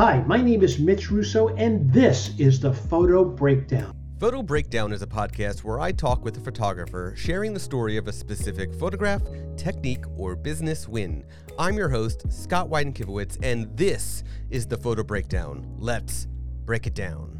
Hi, 0.00 0.24
my 0.26 0.40
name 0.40 0.62
is 0.62 0.78
Mitch 0.78 1.10
Russo, 1.10 1.48
and 1.56 1.92
this 1.92 2.30
is 2.38 2.58
the 2.58 2.72
Photo 2.72 3.22
Breakdown. 3.22 3.94
Photo 4.18 4.42
Breakdown 4.42 4.94
is 4.94 5.02
a 5.02 5.06
podcast 5.06 5.58
where 5.58 5.78
I 5.78 5.92
talk 5.92 6.24
with 6.24 6.38
a 6.38 6.40
photographer 6.40 7.12
sharing 7.18 7.52
the 7.52 7.60
story 7.60 7.98
of 7.98 8.08
a 8.08 8.12
specific 8.14 8.72
photograph, 8.76 9.20
technique, 9.58 10.06
or 10.16 10.36
business 10.36 10.88
win. 10.88 11.22
I'm 11.58 11.76
your 11.76 11.90
host, 11.90 12.32
Scott 12.32 12.70
Wyden 12.70 12.94
Kivowitz, 12.94 13.36
and 13.42 13.76
this 13.76 14.24
is 14.48 14.66
the 14.66 14.78
Photo 14.78 15.02
Breakdown. 15.02 15.66
Let's 15.76 16.28
break 16.64 16.86
it 16.86 16.94
down. 16.94 17.38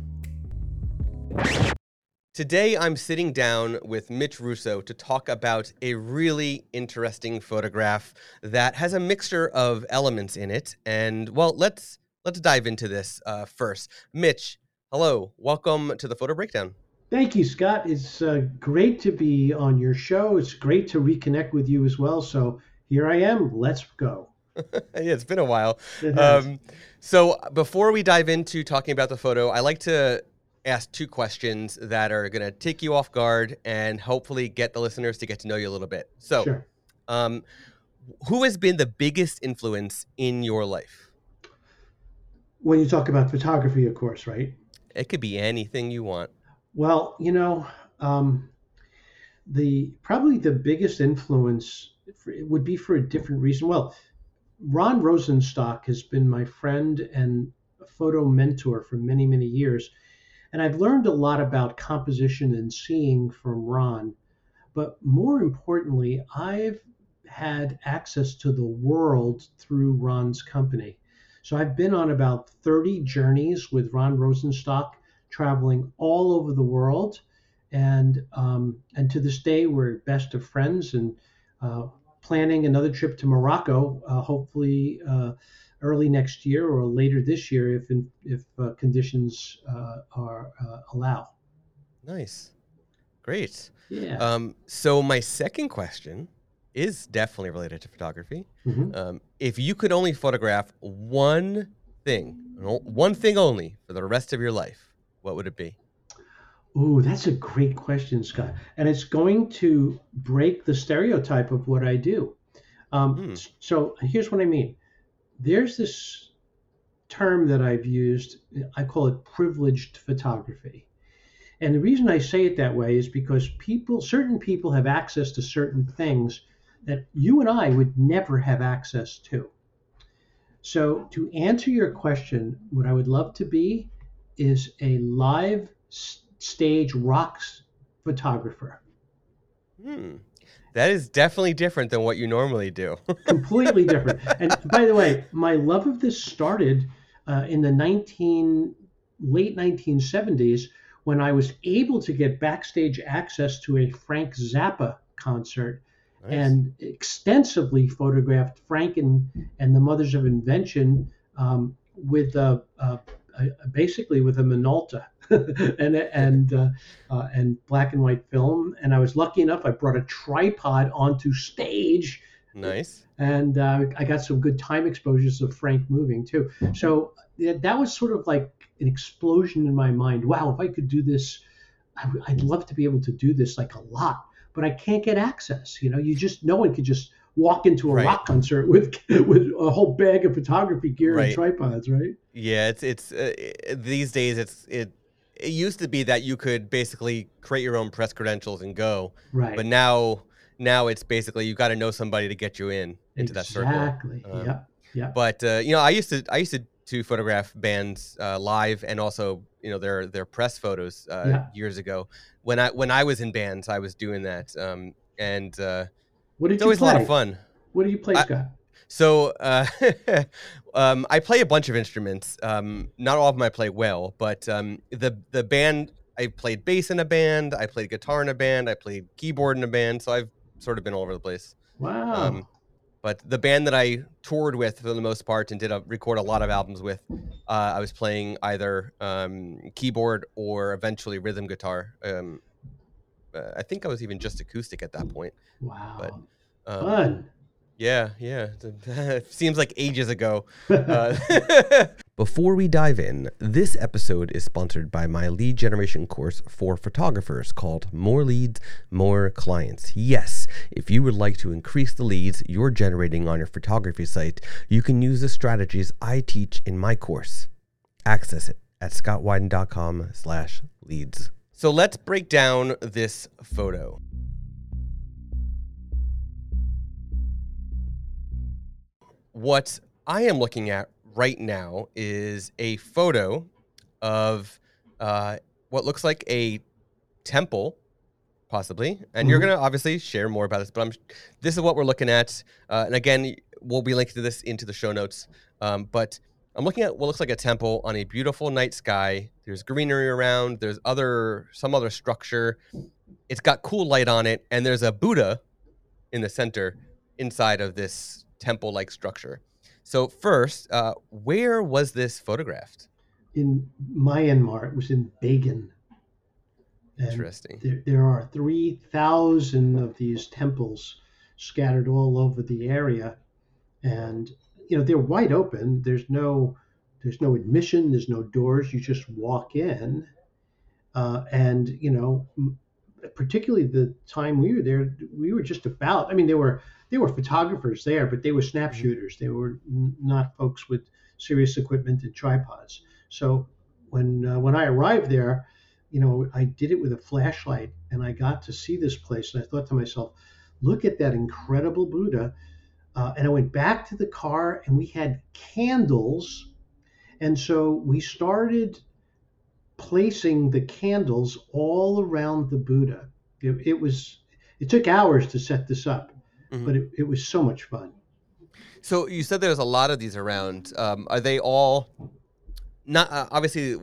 Today, 2.34 2.76
I'm 2.76 2.96
sitting 2.96 3.32
down 3.32 3.78
with 3.82 4.10
Mitch 4.10 4.38
Russo 4.38 4.82
to 4.82 4.92
talk 4.94 5.30
about 5.30 5.72
a 5.80 5.94
really 5.94 6.66
interesting 6.74 7.40
photograph 7.40 8.12
that 8.42 8.74
has 8.74 8.92
a 8.92 9.00
mixture 9.00 9.48
of 9.48 9.86
elements 9.88 10.36
in 10.36 10.50
it. 10.50 10.76
And 10.84 11.30
well, 11.30 11.54
let's 11.56 11.98
let's 12.24 12.40
dive 12.40 12.66
into 12.66 12.88
this 12.88 13.20
uh, 13.26 13.44
first. 13.44 13.90
Mitch, 14.12 14.58
hello, 14.92 15.32
welcome 15.38 15.96
to 15.98 16.08
the 16.08 16.14
Photo 16.14 16.34
Breakdown. 16.34 16.74
Thank 17.10 17.34
you, 17.34 17.44
Scott. 17.44 17.88
It's 17.88 18.22
uh, 18.22 18.42
great 18.60 19.00
to 19.00 19.10
be 19.10 19.52
on 19.52 19.78
your 19.78 19.94
show. 19.94 20.36
It's 20.36 20.54
great 20.54 20.86
to 20.88 21.00
reconnect 21.00 21.52
with 21.52 21.68
you 21.68 21.84
as 21.84 21.98
well. 21.98 22.22
So 22.22 22.60
here 22.88 23.08
I 23.08 23.16
am. 23.16 23.56
Let's 23.58 23.84
go. 23.96 24.28
yeah, 24.56 24.70
it's 24.94 25.24
been 25.24 25.38
a 25.38 25.44
while. 25.44 25.78
Um, 26.16 26.60
so 27.00 27.36
before 27.52 27.90
we 27.90 28.02
dive 28.02 28.28
into 28.28 28.62
talking 28.62 28.92
about 28.92 29.08
the 29.08 29.16
photo, 29.16 29.48
I 29.48 29.60
like 29.60 29.78
to 29.80 30.22
ask 30.64 30.92
two 30.92 31.08
questions 31.08 31.78
that 31.80 32.12
are 32.12 32.28
going 32.28 32.42
to 32.42 32.52
take 32.52 32.82
you 32.82 32.94
off 32.94 33.10
guard 33.10 33.56
and 33.64 34.00
hopefully 34.00 34.48
get 34.48 34.72
the 34.72 34.80
listeners 34.80 35.18
to 35.18 35.26
get 35.26 35.40
to 35.40 35.48
know 35.48 35.56
you 35.56 35.68
a 35.68 35.72
little 35.72 35.86
bit. 35.86 36.10
So, 36.18 36.44
Sure. 36.44 36.66
um, 37.08 37.42
who 38.28 38.44
has 38.44 38.56
been 38.56 38.76
the 38.76 38.86
biggest 38.86 39.38
influence 39.42 40.06
in 40.16 40.42
your 40.42 40.64
life? 40.64 41.09
When 42.62 42.78
you 42.78 42.88
talk 42.88 43.08
about 43.08 43.30
photography, 43.30 43.86
of 43.86 43.94
course, 43.94 44.26
right? 44.26 44.54
It 44.94 45.08
could 45.08 45.20
be 45.20 45.38
anything 45.38 45.90
you 45.90 46.02
want. 46.02 46.30
Well, 46.74 47.16
you 47.18 47.32
know, 47.32 47.66
um, 48.00 48.48
the 49.46 49.92
probably 50.02 50.38
the 50.38 50.52
biggest 50.52 51.00
influence 51.00 51.94
for, 52.16 52.32
it 52.32 52.48
would 52.48 52.64
be 52.64 52.76
for 52.76 52.96
a 52.96 53.08
different 53.08 53.42
reason. 53.42 53.68
Well, 53.68 53.94
Ron 54.62 55.00
Rosenstock 55.00 55.86
has 55.86 56.02
been 56.02 56.28
my 56.28 56.44
friend 56.44 57.00
and 57.14 57.52
photo 57.88 58.24
mentor 58.24 58.82
for 58.82 58.96
many, 58.96 59.26
many 59.26 59.46
years. 59.46 59.90
And 60.52 60.60
I've 60.60 60.80
learned 60.80 61.06
a 61.06 61.12
lot 61.12 61.40
about 61.40 61.76
composition 61.76 62.54
and 62.54 62.72
seeing 62.72 63.30
from 63.30 63.64
Ron. 63.64 64.14
But 64.74 64.98
more 65.04 65.42
importantly, 65.42 66.22
I've 66.34 66.80
had 67.26 67.78
access 67.84 68.34
to 68.36 68.52
the 68.52 68.64
world 68.64 69.46
through 69.58 69.92
Ron's 69.92 70.42
company. 70.42 70.98
So 71.42 71.56
I've 71.56 71.76
been 71.76 71.94
on 71.94 72.10
about 72.10 72.50
30 72.62 73.00
journeys 73.00 73.72
with 73.72 73.92
Ron 73.92 74.16
Rosenstock, 74.16 74.92
traveling 75.30 75.92
all 75.98 76.32
over 76.32 76.52
the 76.52 76.62
world. 76.62 77.20
And, 77.72 78.22
um, 78.32 78.78
and 78.96 79.10
to 79.10 79.20
this 79.20 79.42
day, 79.42 79.66
we're 79.66 79.98
best 79.98 80.34
of 80.34 80.44
friends 80.44 80.94
and 80.94 81.16
uh, 81.62 81.86
planning 82.22 82.66
another 82.66 82.90
trip 82.90 83.16
to 83.18 83.26
Morocco, 83.26 84.02
uh, 84.06 84.20
hopefully 84.20 85.00
uh, 85.08 85.32
early 85.82 86.08
next 86.08 86.44
year 86.44 86.68
or 86.68 86.84
later 86.84 87.22
this 87.22 87.50
year 87.50 87.76
if 87.76 87.90
if 88.24 88.42
uh, 88.58 88.74
conditions 88.78 89.58
uh, 89.68 89.96
are 90.12 90.52
uh, 90.60 90.78
allow. 90.92 91.28
Nice, 92.06 92.52
great. 93.22 93.70
Yeah. 93.88 94.16
Um, 94.18 94.54
so 94.66 95.02
my 95.02 95.20
second 95.20 95.68
question 95.68 96.28
is 96.74 97.06
definitely 97.06 97.50
related 97.50 97.80
to 97.82 97.88
photography. 97.88 98.46
Mhm. 98.66 98.96
Um, 98.96 99.20
if 99.38 99.58
you 99.58 99.74
could 99.74 99.92
only 99.92 100.12
photograph 100.12 100.72
one 100.80 101.68
thing, 102.04 102.36
one 102.58 103.14
thing 103.14 103.36
only 103.36 103.76
for 103.86 103.92
the 103.92 104.04
rest 104.04 104.32
of 104.32 104.40
your 104.40 104.52
life, 104.52 104.94
what 105.22 105.36
would 105.36 105.46
it 105.46 105.56
be? 105.56 105.76
Ooh, 106.76 107.02
that's 107.02 107.26
a 107.26 107.32
great 107.32 107.74
question, 107.74 108.22
Scott. 108.22 108.54
And 108.76 108.88
it's 108.88 109.02
going 109.04 109.48
to 109.50 109.98
break 110.14 110.64
the 110.64 110.74
stereotype 110.74 111.50
of 111.50 111.66
what 111.66 111.84
I 111.84 111.96
do. 111.96 112.36
Um, 112.92 113.16
Hmm. 113.16 113.34
So 113.58 113.96
here's 114.00 114.30
what 114.30 114.40
I 114.40 114.44
mean. 114.44 114.76
There's 115.38 115.76
this 115.76 116.30
term 117.08 117.48
that 117.48 117.60
I've 117.60 117.86
used. 117.86 118.38
I 118.76 118.84
call 118.84 119.08
it 119.08 119.24
privileged 119.24 119.96
photography. 119.96 120.86
And 121.60 121.74
the 121.74 121.80
reason 121.80 122.08
I 122.08 122.18
say 122.18 122.46
it 122.46 122.56
that 122.56 122.74
way 122.74 122.96
is 122.96 123.08
because 123.08 123.48
people, 123.58 124.00
certain 124.00 124.38
people 124.38 124.70
have 124.72 124.86
access 124.86 125.32
to 125.32 125.42
certain 125.42 125.84
things 125.84 126.42
that 126.84 127.06
you 127.14 127.40
and 127.40 127.48
I 127.48 127.70
would 127.70 127.98
never 127.98 128.38
have 128.38 128.62
access 128.62 129.18
to. 129.18 129.50
So, 130.62 131.08
to 131.12 131.30
answer 131.32 131.70
your 131.70 131.90
question, 131.92 132.58
what 132.70 132.86
I 132.86 132.92
would 132.92 133.08
love 133.08 133.34
to 133.34 133.44
be 133.44 133.88
is 134.36 134.72
a 134.80 134.98
live 134.98 135.68
stage 136.38 136.94
rocks 136.94 137.62
photographer. 138.04 138.80
Hmm. 139.82 140.16
That 140.74 140.90
is 140.90 141.08
definitely 141.08 141.54
different 141.54 141.90
than 141.90 142.02
what 142.02 142.16
you 142.16 142.26
normally 142.26 142.70
do. 142.70 142.96
Completely 143.26 143.84
different. 143.84 144.20
And 144.38 144.54
by 144.66 144.84
the 144.84 144.94
way, 144.94 145.24
my 145.32 145.54
love 145.54 145.86
of 145.86 146.00
this 146.00 146.22
started 146.22 146.88
uh, 147.26 147.46
in 147.48 147.60
the 147.60 147.72
19 147.72 148.74
late 149.20 149.56
1970s 149.56 150.62
when 151.04 151.20
I 151.20 151.32
was 151.32 151.54
able 151.64 152.00
to 152.02 152.12
get 152.12 152.40
backstage 152.40 153.00
access 153.00 153.60
to 153.60 153.78
a 153.78 153.90
Frank 153.90 154.34
Zappa 154.34 154.96
concert 155.16 155.82
Nice. 156.22 156.32
and 156.32 156.74
extensively 156.80 157.88
photographed 157.88 158.60
Frank 158.68 158.98
and, 158.98 159.30
and 159.58 159.74
the 159.74 159.80
Mothers 159.80 160.14
of 160.14 160.26
Invention 160.26 161.10
um, 161.36 161.76
with 161.96 162.36
a, 162.36 162.62
a, 162.78 162.98
a, 163.38 163.68
basically 163.68 164.20
with 164.20 164.38
a 164.38 164.42
Minolta 164.42 165.06
and 165.30 165.96
and 165.96 166.52
uh, 166.52 166.68
uh, 167.10 167.28
and 167.32 167.56
black 167.66 167.92
and 167.92 168.02
white 168.02 168.24
film. 168.30 168.76
And 168.82 168.94
I 168.94 168.98
was 168.98 169.16
lucky 169.16 169.40
enough; 169.40 169.62
I 169.64 169.70
brought 169.70 169.96
a 169.96 170.02
tripod 170.02 170.90
onto 170.92 171.32
stage, 171.32 172.20
nice. 172.54 173.06
and 173.18 173.56
uh, 173.56 173.86
I 173.96 174.04
got 174.04 174.22
some 174.22 174.40
good 174.40 174.58
time 174.58 174.86
exposures 174.86 175.40
of 175.40 175.56
Frank 175.56 175.88
moving 175.88 176.26
too. 176.26 176.50
So 176.74 177.14
that 177.38 177.78
was 177.78 177.96
sort 177.96 178.12
of 178.12 178.26
like 178.26 178.52
an 178.80 178.88
explosion 178.88 179.66
in 179.66 179.74
my 179.74 179.90
mind. 179.90 180.24
Wow, 180.24 180.52
if 180.52 180.60
I 180.60 180.72
could 180.72 180.88
do 180.88 181.02
this, 181.02 181.40
I, 181.96 182.08
would 182.28 182.42
love 182.42 182.66
to 182.66 182.74
be 182.74 182.84
able 182.84 183.00
to 183.02 183.12
do 183.12 183.32
this 183.32 183.56
like 183.56 183.74
a 183.74 183.80
lot 183.80 184.24
but 184.60 184.66
I 184.70 184.74
can't 184.74 185.02
get 185.02 185.16
access. 185.16 185.82
You 185.82 185.90
know, 185.90 185.98
you 185.98 186.14
just 186.14 186.44
no 186.44 186.56
one 186.56 186.74
could 186.74 186.84
just 186.84 187.10
walk 187.36 187.64
into 187.66 187.90
a 187.90 187.94
Right. 187.94 188.04
rock 188.06 188.26
concert 188.26 188.68
with 188.68 188.94
with 189.08 189.52
a 189.58 189.70
whole 189.70 189.94
bag 189.94 190.24
of 190.26 190.34
photography 190.34 190.90
gear 190.90 191.14
Right. 191.16 191.26
and 191.26 191.34
tripods, 191.34 191.88
right? 191.88 192.14
Yeah, 192.32 192.68
it's 192.68 192.82
it's 192.82 193.12
uh, 193.12 193.32
these 193.74 194.12
days 194.12 194.38
it's 194.38 194.66
it. 194.68 194.92
It 195.36 195.52
used 195.52 195.78
to 195.78 195.88
be 195.88 196.02
that 196.02 196.22
you 196.22 196.36
could 196.36 196.68
basically 196.68 197.30
create 197.40 197.62
your 197.62 197.76
own 197.78 197.88
press 197.90 198.12
credentials 198.12 198.60
and 198.60 198.76
go, 198.76 199.14
Right. 199.32 199.56
but 199.56 199.64
now 199.64 200.22
now 200.58 200.88
it's 200.88 201.02
basically 201.02 201.46
you 201.46 201.54
got 201.54 201.68
to 201.68 201.76
know 201.76 201.90
somebody 201.90 202.28
to 202.28 202.34
get 202.34 202.58
you 202.58 202.68
in 202.68 202.98
into 203.16 203.32
that 203.32 203.46
circle. 203.46 203.72
exactly. 203.72 204.22
Um, 204.30 204.44
yep. 204.46 204.66
Yep. 204.92 205.14
But 205.14 205.42
uh, 205.44 205.60
you 205.64 205.72
know, 205.72 205.78
I 205.80 205.90
used 205.90 206.10
to 206.10 206.22
I 206.30 206.36
used 206.38 206.52
to 206.52 206.62
to 206.90 207.02
photograph 207.04 207.52
bands 207.54 208.16
uh, 208.20 208.38
live 208.38 208.84
and 208.86 208.98
also 208.98 209.42
you 209.62 209.70
know 209.70 209.78
their 209.78 210.06
their 210.06 210.24
press 210.24 210.58
photos 210.58 211.06
uh, 211.10 211.24
Yeah. 211.28 211.46
years 211.54 211.78
ago. 211.78 212.08
When 212.42 212.58
I 212.58 212.68
when 212.70 212.90
I 212.90 213.04
was 213.04 213.20
in 213.20 213.30
bands, 213.32 213.68
I 213.68 213.78
was 213.78 213.94
doing 213.94 214.22
that, 214.22 214.54
um, 214.56 214.94
and 215.18 215.58
uh, 215.60 215.86
what 216.38 216.48
did 216.48 216.54
it's 216.54 216.62
you 216.62 216.66
always 216.66 216.80
a 216.80 216.84
lot 216.84 217.00
of 217.00 217.06
fun. 217.06 217.38
What 217.72 217.84
do 217.84 217.90
you 217.90 217.98
play, 217.98 218.14
I- 218.16 218.24
Scott? 218.24 218.46
So 218.88 219.32
uh, 219.38 219.66
um, 220.74 221.06
I 221.10 221.20
play 221.20 221.40
a 221.40 221.46
bunch 221.46 221.68
of 221.68 221.76
instruments. 221.76 222.36
Um, 222.42 222.90
not 222.98 223.18
all 223.18 223.28
of 223.28 223.36
them 223.36 223.42
I 223.42 223.48
play 223.50 223.70
well, 223.70 224.14
but 224.18 224.48
um, 224.48 224.82
the 224.90 225.16
the 225.30 225.44
band 225.44 225.92
I 226.18 226.26
played 226.26 226.64
bass 226.64 226.90
in 226.90 226.98
a 226.98 227.04
band, 227.04 227.54
I 227.54 227.66
played 227.66 227.88
guitar 227.90 228.20
in 228.20 228.28
a 228.28 228.34
band, 228.34 228.68
I 228.68 228.74
played 228.74 229.06
keyboard 229.16 229.56
in 229.56 229.62
a 229.62 229.68
band. 229.68 230.02
So 230.02 230.10
I've 230.12 230.28
sort 230.58 230.76
of 230.76 230.82
been 230.84 230.92
all 230.92 231.02
over 231.02 231.12
the 231.12 231.20
place. 231.20 231.54
Wow. 231.78 232.42
But 233.02 233.20
the 233.28 233.38
band 233.38 233.66
that 233.66 233.74
I 233.74 234.04
toured 234.22 234.54
with 234.54 234.80
for 234.80 234.92
the 234.92 235.00
most 235.00 235.24
part 235.24 235.50
and 235.50 235.58
did 235.58 235.72
a, 235.72 235.82
record 235.86 236.18
a 236.18 236.22
lot 236.22 236.42
of 236.42 236.50
albums 236.50 236.82
with, 236.82 237.02
uh, 237.10 237.72
I 237.76 237.80
was 237.80 237.92
playing 237.92 238.36
either 238.42 238.92
um, 239.00 239.70
keyboard 239.74 240.26
or 240.34 240.74
eventually 240.74 241.18
rhythm 241.18 241.46
guitar. 241.46 241.94
Um, 242.04 242.42
uh, 243.34 243.52
I 243.56 243.62
think 243.62 243.86
I 243.86 243.88
was 243.88 244.02
even 244.02 244.18
just 244.18 244.40
acoustic 244.40 244.82
at 244.82 244.92
that 244.92 245.08
point. 245.08 245.32
wow. 245.60 245.96
but, 245.98 246.14
Um, 246.66 246.84
Fun. 246.84 247.30
Yeah, 247.80 248.10
yeah. 248.18 248.48
It 248.86 249.32
seems 249.32 249.56
like 249.56 249.72
ages 249.78 250.10
ago. 250.10 250.44
Uh, 250.68 251.16
Before 252.16 252.54
we 252.54 252.68
dive 252.68 253.00
in, 253.00 253.30
this 253.38 253.74
episode 253.80 254.30
is 254.32 254.44
sponsored 254.44 254.90
by 254.90 255.06
my 255.06 255.28
lead 255.28 255.56
generation 255.56 256.06
course 256.06 256.42
for 256.46 256.76
photographers 256.76 257.52
called 257.52 257.90
More 257.90 258.22
Leads, 258.22 258.60
More 258.90 259.30
Clients. 259.30 259.96
Yes, 259.96 260.46
if 260.70 260.90
you 260.90 261.02
would 261.02 261.14
like 261.14 261.38
to 261.38 261.52
increase 261.52 261.94
the 261.94 262.04
leads 262.04 262.42
you're 262.46 262.70
generating 262.70 263.26
on 263.26 263.38
your 263.38 263.46
photography 263.46 264.04
site, 264.04 264.42
you 264.68 264.82
can 264.82 265.00
use 265.00 265.22
the 265.22 265.30
strategies 265.30 265.90
I 266.02 266.20
teach 266.20 266.60
in 266.66 266.78
my 266.78 266.94
course. 266.94 267.48
Access 268.04 268.50
it 268.50 268.58
at 268.82 268.92
scottwyden.com 268.92 270.10
slash 270.12 270.60
leads. 270.84 271.30
So 271.52 271.70
let's 271.70 271.96
break 271.96 272.28
down 272.28 272.76
this 272.82 273.26
photo. 273.42 274.02
What 279.40 279.80
I 280.06 280.24
am 280.24 280.38
looking 280.38 280.68
at 280.68 280.90
right 281.14 281.40
now 281.40 281.86
is 281.96 282.52
a 282.58 282.76
photo 282.76 283.46
of 284.02 284.60
uh, 285.00 285.38
what 285.70 285.86
looks 285.86 286.04
like 286.04 286.24
a 286.28 286.60
temple, 287.24 287.78
possibly. 288.50 289.02
And 289.14 289.30
you're 289.30 289.38
Mhm. 289.38 289.44
going 289.46 289.56
to 289.56 289.58
obviously 289.58 289.98
share 289.98 290.28
more 290.28 290.44
about 290.44 290.58
this, 290.58 290.70
but 290.70 290.82
I'm, 290.82 290.92
this 291.40 291.54
is 291.54 291.62
what 291.62 291.74
we're 291.74 291.84
looking 291.86 292.10
at. 292.10 292.44
Uh, 292.68 292.82
and 292.84 292.94
again, 292.94 293.34
we'll 293.62 293.80
be 293.80 293.94
linking 293.94 294.12
to 294.16 294.20
this 294.20 294.42
into 294.42 294.66
the 294.66 294.74
show 294.74 294.92
notes. 294.92 295.26
Um, 295.62 295.84
but 295.84 296.20
I'm 296.54 296.66
looking 296.66 296.84
at 296.84 296.98
what 296.98 297.06
looks 297.06 297.20
like 297.20 297.30
a 297.30 297.36
temple 297.36 297.80
on 297.82 297.96
a 297.96 298.04
beautiful 298.04 298.50
night 298.50 298.74
sky. 298.74 299.30
There's 299.46 299.62
greenery 299.62 300.10
around. 300.10 300.60
There's 300.60 300.78
other 300.84 301.48
some 301.52 301.74
other 301.74 301.88
structure. 301.88 302.58
It's 303.30 303.40
got 303.40 303.62
cool 303.62 303.86
light 303.86 304.06
on 304.06 304.26
it, 304.26 304.44
and 304.50 304.66
there's 304.66 304.82
a 304.82 304.92
Buddha 304.92 305.40
in 306.12 306.20
the 306.20 306.28
center 306.28 306.76
inside 307.16 307.62
of 307.62 307.74
this 307.74 308.26
temple-like 308.40 308.90
structure. 308.90 309.40
So 309.82 310.08
first, 310.08 310.70
uh, 310.70 310.94
where 311.10 311.62
was 311.62 311.92
this 311.92 312.18
photographed? 312.18 312.88
In 313.34 313.70
Myanmar, 313.96 314.68
it 314.68 314.76
was 314.76 314.90
in 314.90 315.12
Bagan. 315.22 315.68
And 316.98 317.08
Interesting. 317.12 317.58
there, 317.62 317.82
there 317.86 318.04
are 318.04 318.28
3,000 318.32 319.78
of 319.78 319.96
these 319.96 320.26
temples 320.26 321.00
scattered 321.36 321.88
all 321.88 322.18
over 322.18 322.42
the 322.42 322.68
area. 322.68 323.16
And, 323.82 324.30
you 324.68 324.76
know, 324.76 324.84
they're 324.84 324.98
wide 324.98 325.32
open. 325.32 325.80
There's 325.82 326.10
no, 326.10 326.56
there's 327.02 327.20
no 327.20 327.34
admission. 327.36 327.90
There's 327.90 328.08
no 328.08 328.22
doors. 328.22 328.72
You 328.74 328.80
just 328.80 329.08
walk 329.08 329.56
in. 329.56 330.06
Uh, 330.94 331.24
and, 331.32 331.78
you 331.80 331.90
know, 331.90 332.26
particularly 333.14 333.66
the 333.66 333.94
time 334.06 334.40
we 334.40 334.54
were 334.54 334.62
there, 334.62 334.94
we 335.16 335.32
were 335.32 335.42
just 335.42 335.64
about, 335.64 336.10
I 336.10 336.14
mean, 336.14 336.26
there 336.26 336.36
were, 336.36 336.62
there 336.90 337.00
were 337.00 337.08
photographers 337.08 337.84
there, 337.84 338.06
but 338.06 338.22
they 338.22 338.32
were 338.32 338.42
snap 338.42 338.72
Mhm. 338.72 338.82
They 339.16 339.28
were 339.28 339.60
not 339.66 340.36
folks 340.36 340.68
with 340.68 340.88
serious 341.18 341.56
equipment 341.56 342.02
and 342.02 342.14
tripods. 342.14 342.82
So 343.08 343.48
when, 343.90 344.26
uh, 344.26 344.38
when 344.38 344.56
I 344.56 344.64
arrived 344.64 345.10
there, 345.10 345.46
you 345.90 346.00
know, 346.00 346.28
I 346.34 346.44
did 346.44 346.70
it 346.70 346.80
with 346.80 346.92
a 346.92 346.96
flashlight 346.96 347.72
and 347.90 348.02
I 348.02 348.12
got 348.12 348.42
to 348.42 348.52
see 348.52 348.76
this 348.76 348.96
place. 348.96 349.34
And 349.34 349.42
I 349.42 349.46
thought 349.46 349.66
to 349.68 349.74
myself, 349.74 350.12
look 350.62 350.84
at 350.84 350.98
that 350.98 351.14
incredible 351.14 351.86
Buddha. 351.86 352.34
Uh, 352.94 353.12
and 353.16 353.26
I 353.26 353.30
went 353.30 353.52
back 353.52 353.88
to 353.88 353.96
the 353.96 354.06
car 354.06 354.62
and 354.66 354.76
we 354.76 354.86
had 354.86 355.22
candles. 355.32 356.50
And 357.20 357.38
so 357.38 357.72
we 357.72 358.00
started 358.00 358.80
placing 359.76 360.50
the 360.50 360.60
candles 360.60 361.38
all 361.52 362.02
around 362.02 362.50
the 362.50 362.58
Buddha. 362.58 363.08
It, 363.40 363.56
it 363.66 363.80
was, 363.80 364.20
it 364.58 364.68
took 364.68 364.86
hours 364.86 365.26
to 365.28 365.38
set 365.38 365.66
this 365.66 365.86
up, 365.86 366.09
Mhm. 366.50 366.64
but 366.64 366.76
it, 366.76 366.90
it 366.98 367.02
was 367.02 367.26
so 367.26 367.42
much 367.42 367.64
fun. 367.64 367.92
So 368.82 369.06
you 369.06 369.22
said 369.22 369.40
there's 369.40 369.58
a 369.58 369.64
lot 369.64 369.90
of 369.90 369.98
these 369.98 370.16
around. 370.16 370.72
Um, 370.76 371.06
are 371.10 371.20
they 371.20 371.38
all 371.38 371.90
not 372.86 373.10
uh, 373.12 373.28
obviously 373.30 373.76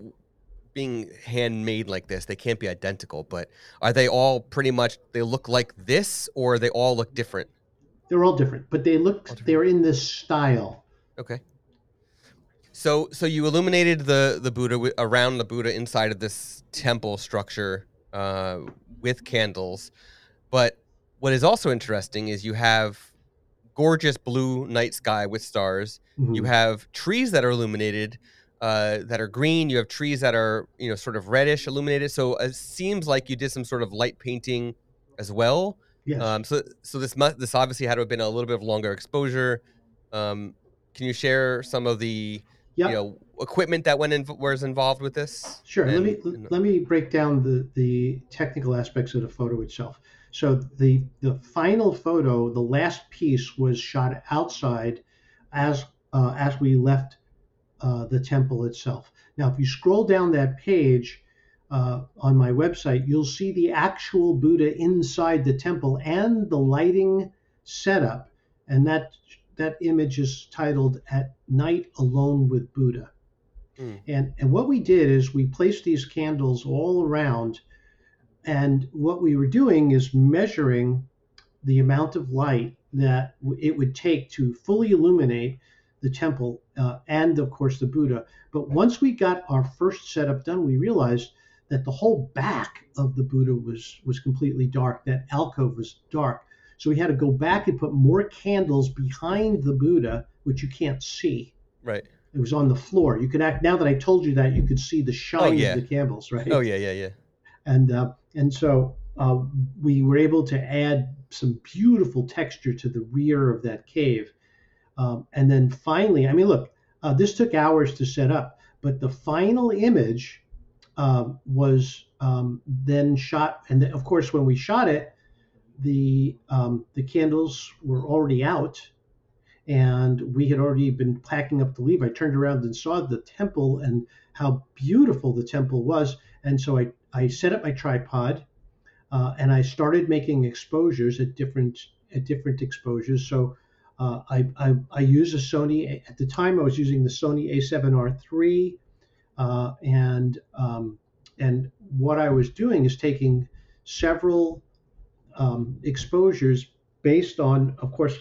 being 0.73 1.09
handmade 1.25 1.87
like 1.89 2.07
this? 2.07 2.25
They 2.25 2.35
can't 2.35 2.59
be 2.59 2.67
identical, 2.67 3.23
but 3.23 3.49
are 3.81 3.93
they 3.93 4.07
all 4.07 4.39
pretty 4.39 4.71
much? 4.71 4.97
They 5.11 5.21
look 5.21 5.47
like 5.47 5.73
this, 5.77 6.29
or 6.35 6.59
they 6.59 6.69
all 6.69 6.95
look 6.95 7.13
different? 7.13 7.49
They're 8.09 8.23
all 8.23 8.35
different, 8.35 8.69
but 8.69 8.83
they 8.83 8.97
look, 8.97 9.29
they're 9.45 9.63
in 9.63 9.81
this 9.81 10.01
style. 10.01 10.83
Okay. 11.19 11.41
So 12.71 13.09
so 13.11 13.25
you 13.25 13.45
illuminated 13.47 14.01
the 14.01 14.39
the 14.41 14.51
Buddha 14.51 14.93
around 14.97 15.39
the 15.39 15.45
Buddha 15.45 15.75
inside 15.75 16.11
of 16.11 16.19
this 16.19 16.63
temple 16.71 17.17
structure 17.17 17.87
uh, 18.13 18.59
with 19.01 19.23
candles, 19.25 19.91
but 20.51 20.77
what 21.19 21.33
is 21.33 21.43
also 21.43 21.71
interesting 21.71 22.27
is 22.29 22.45
you 22.45 22.53
have 22.53 22.99
gorgeous 23.75 24.17
blue 24.17 24.67
night 24.67 24.93
sky 24.93 25.25
with 25.25 25.41
stars. 25.41 25.99
You 26.17 26.41
Mhm. 26.43 26.47
have 26.47 26.91
trees 26.93 27.31
that 27.31 27.45
are 27.45 27.51
illuminated, 27.51 28.17
uh, 28.61 28.99
that 29.03 29.21
are 29.21 29.27
green. 29.27 29.69
You 29.69 29.77
have 29.77 29.87
trees 29.87 30.19
that 30.21 30.33
are 30.33 30.67
you 30.79 30.89
know 30.89 30.95
sort 30.95 31.15
of 31.15 31.27
reddish 31.27 31.67
illuminated. 31.67 32.11
So 32.11 32.35
it 32.37 32.55
seems 32.55 33.07
like 33.07 33.29
you 33.29 33.35
did 33.35 33.51
some 33.51 33.63
sort 33.63 33.83
of 33.83 33.91
light 33.93 34.17
painting 34.19 34.73
as 35.19 35.31
well. 35.31 35.77
Yes. 36.05 36.21
Um, 36.21 36.43
so 36.43 36.63
so 36.81 36.97
this 36.99 37.15
must 37.15 37.37
this 37.37 37.53
obviously 37.53 37.85
had 37.85 37.95
to 37.95 38.01
have 38.01 38.07
been 38.09 38.21
a 38.21 38.29
little 38.29 38.47
bit 38.47 38.55
of 38.55 38.63
longer 38.63 38.91
exposure. 38.91 39.61
Um, 40.11 40.55
can 40.95 41.05
you 41.05 41.13
share 41.13 41.61
some 41.63 41.85
of 41.85 41.99
the 41.99 42.41
Yep. 42.77 42.89
you 42.89 42.95
know 42.95 43.17
equipment 43.39 43.83
that 43.85 43.97
went 43.99 44.13
in 44.13 44.25
was 44.39 44.63
involved 44.63 45.01
with 45.01 45.13
this? 45.13 45.61
Sure. 45.65 45.85
let 45.85 46.01
me 46.01 46.15
and- 46.23 46.47
let 46.49 46.61
me 46.63 46.79
break 46.79 47.11
down 47.11 47.43
the 47.43 47.67
the 47.75 48.19
technical 48.31 48.75
aspects 48.75 49.13
of 49.13 49.21
the 49.21 49.29
photo 49.29 49.61
itself. 49.61 49.99
So 50.37 50.55
the 50.55 51.01
the 51.21 51.39
final 51.39 51.91
photo, 51.95 52.53
the 52.53 52.67
last 52.77 53.09
piece, 53.09 53.57
was 53.57 53.79
shot 53.79 54.21
outside 54.29 55.03
as 55.51 55.85
uh, 56.13 56.35
as 56.37 56.59
we 56.59 56.75
left 56.75 57.17
uh, 57.81 58.05
the 58.05 58.19
temple 58.19 58.65
itself. 58.65 59.11
Now, 59.35 59.51
if 59.51 59.57
you 59.57 59.65
scroll 59.65 60.03
down 60.03 60.31
that 60.33 60.59
page 60.59 61.23
uh, 61.71 62.01
on 62.19 62.35
my 62.37 62.51
website, 62.51 63.07
you'll 63.07 63.25
see 63.25 63.51
the 63.51 63.71
actual 63.71 64.35
Buddha 64.35 64.77
inside 64.77 65.43
the 65.43 65.57
temple 65.57 65.99
and 66.03 66.47
the 66.51 66.59
lighting 66.59 67.31
setup, 67.63 68.29
and 68.67 68.85
that 68.85 69.13
that 69.55 69.77
image 69.81 70.19
is 70.19 70.47
titled 70.51 71.01
"At 71.09 71.33
Night 71.47 71.87
Alone 71.97 72.47
with 72.47 72.71
Buddha." 72.73 73.09
Mm. 73.79 74.01
And 74.07 74.33
and 74.37 74.51
what 74.51 74.67
we 74.67 74.81
did 74.81 75.09
is 75.09 75.33
we 75.33 75.47
placed 75.47 75.83
these 75.83 76.05
candles 76.05 76.63
all 76.63 77.03
around, 77.03 77.61
and 78.47 78.87
what 78.93 79.21
we 79.21 79.35
were 79.35 79.45
doing 79.45 79.91
is 79.91 80.13
measuring 80.13 81.07
the 81.65 81.79
amount 81.79 82.15
of 82.15 82.31
light 82.31 82.75
that 82.93 83.35
it 83.59 83.77
would 83.77 83.93
take 83.93 84.31
to 84.31 84.53
fully 84.53 84.91
illuminate 84.91 85.59
the 86.01 86.09
temple 86.09 86.61
uh, 86.77 86.99
and 87.07 87.37
of 87.39 87.51
course 87.51 87.77
the 87.79 87.85
Buddha. 87.85 88.25
But 88.53 88.69
once 88.69 89.01
we 89.01 89.11
got 89.11 89.43
our 89.49 89.65
first 89.65 90.11
setup 90.11 90.45
done, 90.45 90.65
we 90.65 90.77
realized 90.77 91.31
that 91.69 91.83
the 91.83 91.91
whole 91.91 92.31
back 92.33 92.85
of 92.97 93.15
the 93.15 93.23
Buddha 93.23 93.53
was 93.53 93.99
was 94.05 94.21
completely 94.21 94.65
dark. 94.65 95.03
That 95.05 95.25
alcove 95.31 95.75
was 95.75 95.99
dark. 96.09 96.43
So 96.77 96.89
we 96.89 96.95
had 96.95 97.07
to 97.07 97.13
go 97.13 97.31
back 97.31 97.67
and 97.67 97.77
put 97.77 97.93
more 97.93 98.23
candles 98.23 98.89
behind 98.89 99.63
the 99.63 99.73
Buddha, 99.73 100.27
which 100.43 100.63
you 100.63 100.69
can't 100.69 101.03
see. 101.03 101.53
Right. 101.83 102.05
It 102.33 102.39
was 102.39 102.53
on 102.53 102.69
the 102.69 102.75
floor. 102.75 103.19
You 103.19 103.27
could 103.27 103.41
act 103.41 103.63
now 103.63 103.75
that 103.77 103.87
I 103.87 103.95
told 103.95 104.25
you 104.25 104.35
that 104.35 104.53
you 104.53 104.63
could 104.63 104.79
see 104.79 105.01
the 105.01 105.11
shine 105.11 105.57
yeah. 105.57 105.73
of 105.73 105.81
the 105.81 105.87
candles, 105.87 106.31
right? 106.31 106.47
Oh 106.49 106.61
yeah, 106.61 106.75
yeah, 106.75 106.91
yeah. 106.91 107.09
And 107.67 107.91
uh, 107.91 108.13
and 108.33 108.51
so 108.51 108.95
uh, 109.17 109.39
we 109.81 110.01
were 110.01 110.17
able 110.17 110.43
to 110.45 110.59
add 110.59 111.15
some 111.29 111.59
beautiful 111.63 112.25
texture 112.25 112.73
to 112.73 112.89
the 112.89 113.05
rear 113.11 113.53
of 113.53 113.61
that 113.63 113.85
cave. 113.85 114.31
Um, 114.97 115.27
and 115.33 115.51
then 115.51 115.69
finally, 115.69 116.27
I 116.27 116.33
mean, 116.33 116.47
look, 116.47 116.71
uh, 117.03 117.13
this 117.13 117.35
took 117.35 117.53
hours 117.53 117.93
to 117.95 118.05
set 118.05 118.31
up, 118.31 118.59
but 118.81 118.99
the 118.99 119.09
final 119.09 119.69
image 119.71 120.43
uh, 120.97 121.25
was 121.45 122.05
um, 122.21 122.61
then 122.65 123.15
shot. 123.15 123.63
And 123.69 123.83
of 123.83 124.03
course, 124.03 124.33
when 124.33 124.45
we 124.45 124.55
shot 124.55 124.87
it, 124.87 125.13
the 125.79 126.35
um, 126.49 126.85
the 126.95 127.03
candles 127.03 127.71
were 127.83 128.01
already 128.01 128.43
out, 128.43 128.81
and 129.67 130.33
we 130.33 130.49
had 130.49 130.59
already 130.59 130.89
been 130.89 131.19
packing 131.19 131.61
up 131.61 131.75
to 131.75 131.83
leave. 131.83 132.01
I 132.01 132.09
turned 132.09 132.35
around 132.35 132.63
and 132.63 132.75
saw 132.75 133.01
the 133.01 133.19
temple 133.19 133.79
and 133.79 134.07
how 134.33 134.63
beautiful 134.73 135.33
the 135.33 135.43
temple 135.43 135.83
was, 135.83 136.17
and 136.43 136.59
so 136.59 136.79
I 136.79 136.87
I 137.17 137.27
set 137.27 137.51
up 137.51 137.63
my 137.63 137.71
tripod, 137.71 138.45
uh, 139.11 139.33
and 139.39 139.51
I 139.51 139.63
started 139.63 140.07
making 140.07 140.43
exposures 140.43 141.19
at 141.19 141.35
different 141.35 141.79
at 142.13 142.25
different 142.25 142.61
exposures. 142.61 143.27
So 143.27 143.57
uh, 143.97 144.21
I, 144.29 144.45
I 144.57 144.75
I 144.91 144.99
use 145.01 145.33
a 145.33 145.37
Sony 145.37 146.01
at 146.07 146.17
the 146.17 146.27
time 146.27 146.59
I 146.59 146.63
was 146.63 146.77
using 146.77 147.03
the 147.03 147.09
Sony 147.09 147.55
A7R 147.55 148.17
III, 148.31 148.77
uh, 149.37 149.73
and 149.81 150.37
um, 150.53 150.99
and 151.39 151.71
what 151.97 152.19
I 152.19 152.29
was 152.29 152.51
doing 152.51 152.85
is 152.85 152.97
taking 152.97 153.47
several 153.83 154.61
um, 155.35 155.79
exposures 155.83 156.67
based 157.01 157.39
on, 157.39 157.75
of 157.79 157.91
course, 157.93 158.17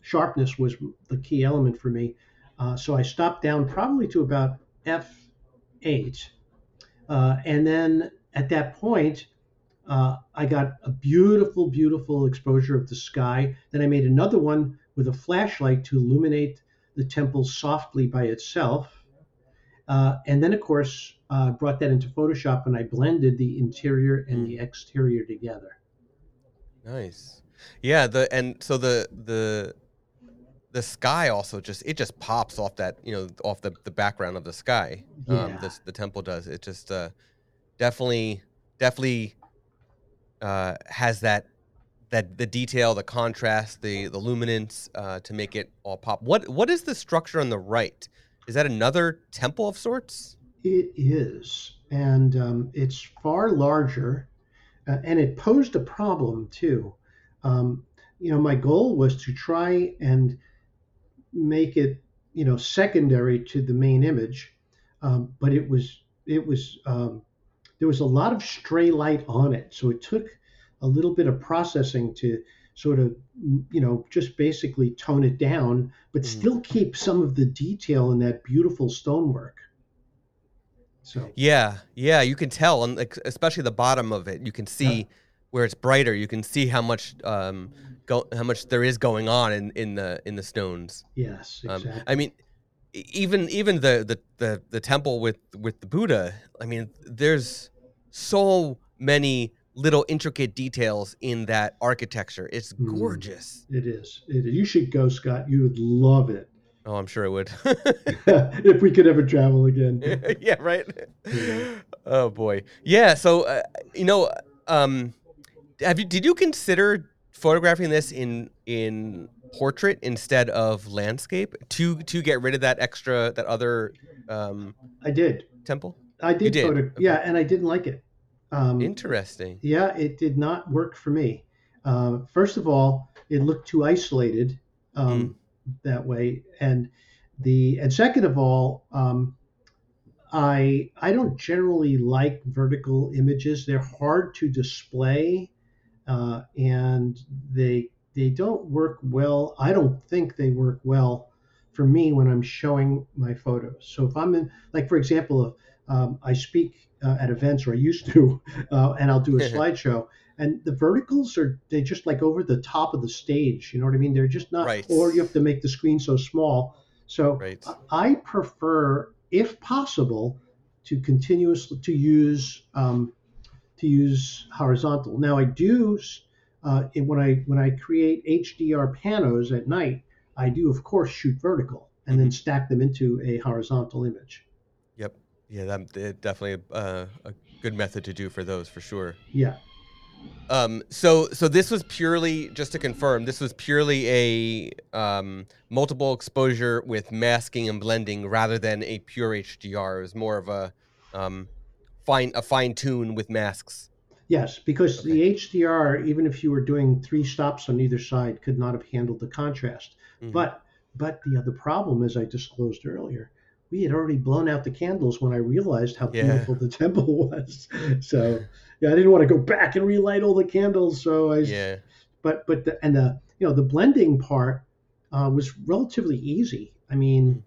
sharpness 0.00 0.58
was 0.58 0.76
the 1.08 1.18
key 1.18 1.44
element 1.44 1.78
for 1.78 1.90
me. 1.90 2.14
Uh, 2.58 2.76
so 2.76 2.96
I 2.96 3.02
stopped 3.02 3.42
down 3.42 3.68
probably 3.68 4.08
to 4.08 4.22
about 4.22 4.58
f8, 4.86 6.30
uh, 7.08 7.36
and 7.44 7.66
then 7.66 8.10
at 8.34 8.48
that 8.50 8.76
point, 8.76 9.26
uh, 9.86 10.16
I 10.34 10.46
got 10.46 10.72
a 10.82 10.90
beautiful, 10.90 11.68
beautiful 11.70 12.26
exposure 12.26 12.76
of 12.76 12.88
the 12.88 12.94
sky. 12.94 13.56
Then 13.70 13.80
I 13.82 13.86
made 13.86 14.04
another 14.04 14.38
one 14.38 14.78
with 14.96 15.08
a 15.08 15.12
flashlight 15.12 15.84
to 15.86 15.96
illuminate 15.98 16.60
the 16.94 17.04
temple 17.04 17.44
softly 17.44 18.06
by 18.06 18.24
itself. 18.24 19.04
Uh, 19.86 20.16
and 20.26 20.42
then, 20.42 20.52
of 20.52 20.60
course, 20.60 21.14
uh, 21.30 21.52
brought 21.52 21.80
that 21.80 21.90
into 21.90 22.08
Photoshop 22.08 22.66
and 22.66 22.76
I 22.76 22.82
blended 22.82 23.38
the 23.38 23.58
interior 23.58 24.26
and 24.28 24.46
the 24.46 24.58
exterior 24.58 25.24
together. 25.24 25.78
Nice. 26.84 27.42
Yeah, 27.82 28.06
the 28.06 28.32
and 28.32 28.62
so 28.62 28.78
the 28.78 29.08
the 29.10 29.74
the 30.72 30.82
sky 30.82 31.28
also 31.28 31.60
just 31.60 31.82
it 31.84 31.96
just 31.96 32.18
pops 32.20 32.58
off 32.58 32.76
that 32.76 32.98
you 33.02 33.12
know 33.12 33.28
off 33.44 33.60
the, 33.60 33.72
the 33.84 33.90
background 33.90 34.36
of 34.36 34.44
the 34.44 34.52
sky. 34.52 35.04
Um, 35.28 35.52
Yeah. 35.52 35.58
this 35.58 35.78
the 35.84 35.92
temple 35.92 36.22
does 36.22 36.46
it 36.46 36.62
just 36.62 36.90
uh, 36.90 37.10
definitely 37.78 38.42
definitely 38.78 39.34
uh, 40.42 40.74
has 40.86 41.20
that 41.20 41.46
that 42.10 42.38
the 42.38 42.46
detail, 42.46 42.94
the 42.94 43.02
contrast, 43.02 43.82
the 43.82 44.08
the 44.08 44.18
luminance 44.18 44.88
uh, 44.94 45.20
to 45.20 45.32
make 45.32 45.56
it 45.56 45.70
all 45.82 45.96
pop. 45.96 46.22
What 46.22 46.48
what 46.48 46.70
is 46.70 46.82
the 46.82 46.94
structure 46.94 47.40
on 47.40 47.50
the 47.50 47.58
right? 47.58 48.08
is 48.48 48.54
that 48.54 48.66
another 48.66 49.20
temple 49.30 49.68
of 49.68 49.76
sorts? 49.76 50.36
It 50.64 50.90
is, 50.96 51.76
and 51.90 52.34
um, 52.34 52.70
it's 52.72 53.00
far 53.22 53.50
larger, 53.50 54.28
uh, 54.88 54.96
and 55.04 55.20
it 55.20 55.36
posed 55.36 55.76
a 55.76 55.80
problem 55.80 56.48
too. 56.48 56.94
Um, 57.44 57.84
you 58.18 58.32
know, 58.32 58.40
my 58.40 58.54
goal 58.54 58.96
was 58.96 59.22
to 59.24 59.34
try 59.34 59.92
and 60.00 60.38
make 61.32 61.76
it, 61.76 62.02
you 62.32 62.44
know, 62.44 62.56
secondary 62.56 63.44
to 63.44 63.60
the 63.60 63.74
main 63.74 64.02
image, 64.02 64.54
um, 65.02 65.34
but 65.40 65.52
it 65.52 65.68
was 65.68 66.02
it 66.26 66.44
was 66.44 66.78
um, 66.86 67.22
there 67.78 67.88
was 67.88 68.00
a 68.00 68.04
lot 68.04 68.32
of 68.32 68.42
stray 68.42 68.90
light 68.90 69.24
on 69.28 69.54
it, 69.54 69.68
so 69.70 69.90
it 69.90 70.02
took 70.02 70.26
a 70.82 70.86
little 70.86 71.14
bit 71.14 71.26
of 71.26 71.40
processing 71.40 72.14
to 72.14 72.42
sort 72.78 73.00
of 73.00 73.12
you 73.72 73.80
know 73.80 74.06
just 74.08 74.36
basically 74.36 74.92
tone 74.92 75.24
it 75.24 75.36
down 75.36 75.92
but 76.12 76.22
mm 76.22 76.26
still 76.26 76.60
keep 76.60 76.96
some 76.96 77.22
of 77.22 77.34
the 77.34 77.44
detail 77.44 78.12
in 78.12 78.18
that 78.20 78.44
beautiful 78.44 78.88
stonework 78.88 79.56
so 81.02 81.28
yeah 81.34 81.78
yeah 81.94 82.20
you 82.20 82.36
can 82.36 82.48
tell 82.48 82.84
and 82.84 82.98
especially 83.24 83.62
the 83.64 83.72
bottom 83.72 84.12
of 84.12 84.28
it 84.28 84.40
you 84.42 84.52
can 84.52 84.66
see 84.66 84.98
yeah. 84.98 85.04
where 85.50 85.64
it's 85.64 85.74
brighter 85.74 86.14
you 86.14 86.28
can 86.28 86.42
see 86.42 86.66
how 86.66 86.80
much 86.80 87.14
um 87.24 87.70
go 88.06 88.24
how 88.32 88.44
much 88.44 88.66
there 88.68 88.84
is 88.84 88.96
going 88.96 89.28
on 89.28 89.52
in 89.52 89.72
in 89.74 89.94
the 89.96 90.20
in 90.24 90.36
the 90.36 90.42
stones 90.42 91.04
yes 91.16 91.62
exactly. 91.64 91.90
Um, 91.90 92.02
i 92.06 92.14
mean 92.14 92.30
even 92.92 93.48
even 93.50 93.76
the, 93.76 94.04
the 94.06 94.18
the 94.38 94.62
the 94.70 94.80
temple 94.80 95.20
with 95.20 95.38
with 95.56 95.80
the 95.80 95.86
buddha 95.86 96.34
i 96.60 96.64
mean 96.64 96.90
there's 97.04 97.70
so 98.10 98.78
many 98.98 99.52
little 99.78 100.04
intricate 100.08 100.54
details 100.54 101.14
in 101.20 101.46
that 101.46 101.76
architecture. 101.80 102.50
It's 102.52 102.72
hmm. 102.72 102.98
gorgeous. 102.98 103.64
Mm, 103.70 103.76
it 103.78 103.86
is. 103.86 104.22
It 104.28 104.46
is. 104.46 104.54
You 104.54 104.64
should 104.64 104.90
go, 104.90 105.08
Scott. 105.08 105.48
You 105.48 105.62
would 105.62 105.78
love 105.78 106.30
it. 106.30 106.50
Oh, 106.84 106.96
I'm 106.96 107.06
sure 107.06 107.24
it 107.24 107.30
would. 107.30 107.50
if 107.64 108.82
we 108.82 108.90
could 108.90 109.06
ever 109.06 109.22
travel 109.22 109.66
again. 109.66 110.02
yeah, 110.40 110.56
right. 110.58 110.86
Yeah. 111.32 111.74
Oh 112.10 112.30
boy. 112.30 112.62
Yeah. 112.82 113.12
So, 113.12 113.42
uh, 113.42 113.62
you 113.94 114.06
know, 114.06 114.32
um, 114.66 115.12
have 115.80 115.98
you 115.98 116.06
did 116.06 116.24
you 116.24 116.34
consider 116.34 117.10
photographing 117.32 117.90
this 117.90 118.12
in 118.12 118.48
in 118.64 119.28
portrait 119.52 119.98
instead 120.02 120.50
of 120.50 120.86
landscape 120.88 121.54
to 121.70 121.96
to 122.02 122.22
get 122.22 122.40
rid 122.42 122.54
of 122.54 122.60
that 122.62 122.80
extra 122.80 123.32
that 123.34 123.46
other? 123.46 123.92
Um, 124.28 124.74
I 125.04 125.10
did 125.10 125.44
temple. 125.64 125.96
I 126.22 126.34
did, 126.34 126.52
did. 126.52 126.66
photo. 126.66 126.80
Okay. 126.80 126.94
Yeah, 126.98 127.20
and 127.24 127.36
I 127.36 127.42
didn't 127.42 127.66
like 127.66 127.86
it. 127.86 128.02
Um, 128.50 128.80
Interesting. 128.80 129.58
Yeah, 129.62 129.94
it 129.96 130.18
did 130.18 130.38
not 130.38 130.70
work 130.70 130.96
for 130.96 131.10
me. 131.10 131.44
Uh, 131.84 132.18
first 132.32 132.56
of 132.56 132.66
all, 132.66 133.12
it 133.30 133.42
looked 133.42 133.68
too 133.68 133.84
isolated 133.84 134.58
um, 134.96 135.36
mm. 135.68 135.74
that 135.84 136.04
way, 136.04 136.42
and 136.60 136.88
the 137.40 137.78
and 137.78 137.92
second 137.92 138.24
of 138.24 138.38
all, 138.38 138.86
um, 138.92 139.36
I 140.32 140.90
I 140.96 141.12
don't 141.12 141.38
generally 141.38 141.98
like 141.98 142.42
vertical 142.46 143.12
images. 143.14 143.64
They're 143.64 143.78
hard 143.78 144.34
to 144.36 144.48
display, 144.48 145.50
uh, 146.06 146.42
and 146.56 147.18
they 147.52 147.90
they 148.14 148.30
don't 148.30 148.64
work 148.66 148.98
well. 149.02 149.54
I 149.58 149.72
don't 149.72 150.02
think 150.08 150.36
they 150.36 150.50
work 150.50 150.80
well 150.84 151.30
for 151.72 151.86
me 151.86 152.12
when 152.12 152.28
I'm 152.28 152.42
showing 152.42 153.06
my 153.16 153.34
photos. 153.34 153.76
So 153.80 154.06
if 154.06 154.16
I'm 154.16 154.34
in, 154.34 154.50
like 154.72 154.88
for 154.88 154.96
example, 154.96 155.46
if 155.46 155.54
um, 155.88 156.18
I 156.22 156.32
speak 156.32 156.88
uh, 157.02 157.16
at 157.20 157.30
events, 157.30 157.66
or 157.66 157.72
I 157.72 157.76
used 157.76 158.06
to, 158.06 158.40
uh, 158.72 158.94
and 158.98 159.10
I'll 159.10 159.20
do 159.20 159.36
a 159.36 159.40
slideshow. 159.50 160.08
And 160.38 160.64
the 160.64 160.74
verticals 160.74 161.36
are 161.36 161.58
they 161.68 161.82
just 161.82 162.06
like 162.06 162.22
over 162.22 162.42
the 162.42 162.60
top 162.62 162.94
of 162.94 163.02
the 163.02 163.08
stage. 163.08 163.72
You 163.72 163.80
know 163.80 163.86
what 163.86 163.94
I 163.94 163.98
mean? 163.98 164.14
They're 164.14 164.28
just 164.28 164.52
not, 164.52 164.66
right. 164.66 164.86
or 164.88 165.12
you 165.12 165.20
have 165.20 165.32
to 165.32 165.40
make 165.40 165.62
the 165.62 165.68
screen 165.68 165.98
so 165.98 166.16
small. 166.16 166.76
So 167.06 167.34
right. 167.34 167.64
I 167.90 168.14
prefer, 168.16 169.12
if 169.30 169.58
possible, 169.60 170.38
to 170.84 171.00
continuously 171.00 171.78
to 171.82 171.92
use 171.92 172.62
um, 172.74 173.12
to 173.78 173.86
use 173.86 174.48
horizontal. 174.52 175.18
Now 175.18 175.38
I 175.38 175.44
do 175.44 175.98
uh, 176.64 176.84
when 176.96 177.20
I 177.20 177.42
when 177.46 177.58
I 177.58 177.70
create 177.70 178.24
HDR 178.26 178.96
panos 178.98 179.56
at 179.56 179.68
night, 179.68 180.02
I 180.36 180.48
do 180.48 180.70
of 180.70 180.82
course 180.84 181.10
shoot 181.10 181.36
vertical 181.40 181.88
and 182.06 182.14
mm-hmm. 182.14 182.24
then 182.24 182.30
stack 182.30 182.68
them 182.68 182.80
into 182.80 183.20
a 183.24 183.38
horizontal 183.38 184.04
image. 184.04 184.46
Yep. 184.96 185.14
Yeah, 185.48 185.64
that 185.64 186.20
definitely 186.20 186.62
uh, 186.72 187.06
a 187.24 187.32
good 187.62 187.74
method 187.74 188.04
to 188.04 188.14
do 188.14 188.28
for 188.28 188.44
those 188.44 188.68
for 188.68 188.80
sure. 188.80 189.14
Yeah. 189.32 189.56
Um, 190.50 190.82
so 190.88 191.28
so 191.28 191.46
this 191.46 191.70
was 191.70 191.82
purely 191.84 192.48
just 192.50 192.72
to 192.72 192.78
confirm. 192.78 193.24
This 193.24 193.40
was 193.40 193.52
purely 193.52 194.08
a 194.08 194.70
um, 194.96 195.46
multiple 195.68 196.12
exposure 196.12 196.82
with 196.86 197.12
masking 197.12 197.68
and 197.68 197.80
blending 197.80 198.26
rather 198.26 198.58
than 198.58 198.82
a 198.82 198.98
pure 199.00 199.30
HDR. 199.30 199.98
It 199.98 200.02
was 200.02 200.14
more 200.14 200.38
of 200.38 200.48
a 200.48 200.72
um, 201.14 201.48
fine 202.04 202.32
a 202.34 202.42
fine 202.42 202.74
tune 202.74 203.14
with 203.14 203.28
masks. 203.28 203.90
Yes, 204.28 204.58
because 204.58 205.00
okay. 205.00 205.10
the 205.10 205.34
HDR, 205.34 206.06
even 206.06 206.26
if 206.26 206.44
you 206.44 206.50
were 206.50 206.60
doing 206.60 207.00
three 207.00 207.24
stops 207.24 207.68
on 207.70 207.80
either 207.80 207.98
side, 207.98 208.42
could 208.42 208.58
not 208.58 208.74
have 208.74 208.84
handled 208.84 209.20
the 209.20 209.26
contrast. 209.26 209.96
Mm-hmm. 210.22 210.32
But 210.32 210.62
but 210.94 211.20
the 211.24 211.38
other 211.38 211.52
problem, 211.52 212.02
as 212.02 212.16
I 212.16 212.24
disclosed 212.24 212.86
earlier, 212.86 213.30
we 213.70 213.82
had 213.82 213.92
already 213.92 214.16
blown 214.16 214.48
out 214.48 214.64
the 214.64 214.70
candles 214.70 215.20
when 215.20 215.32
I 215.32 215.36
realized 215.36 215.96
how 215.96 216.10
yeah. 216.12 216.24
beautiful 216.24 216.54
the 216.56 216.68
temple 216.82 217.28
was. 217.28 217.68
So 218.00 218.40
yeah, 218.80 218.92
I 218.92 218.94
didn't 218.94 219.10
want 219.10 219.26
to 219.26 219.34
go 219.34 219.40
back 219.40 219.76
and 219.76 219.86
relight 219.86 220.22
all 220.22 220.34
the 220.34 220.44
candles. 220.44 221.02
So 221.02 221.32
I 221.32 221.38
yeah. 221.38 221.76
But 222.20 222.46
but 222.46 222.64
the, 222.64 222.84
and 222.84 222.94
the 222.94 223.18
you 223.38 223.46
know 223.46 223.54
the 223.54 223.62
blending 223.62 224.18
part 224.18 224.62
uh, 225.10 225.30
was 225.32 225.56
relatively 225.66 226.18
easy. 226.18 226.74
I 226.90 226.96
mean, 226.96 227.42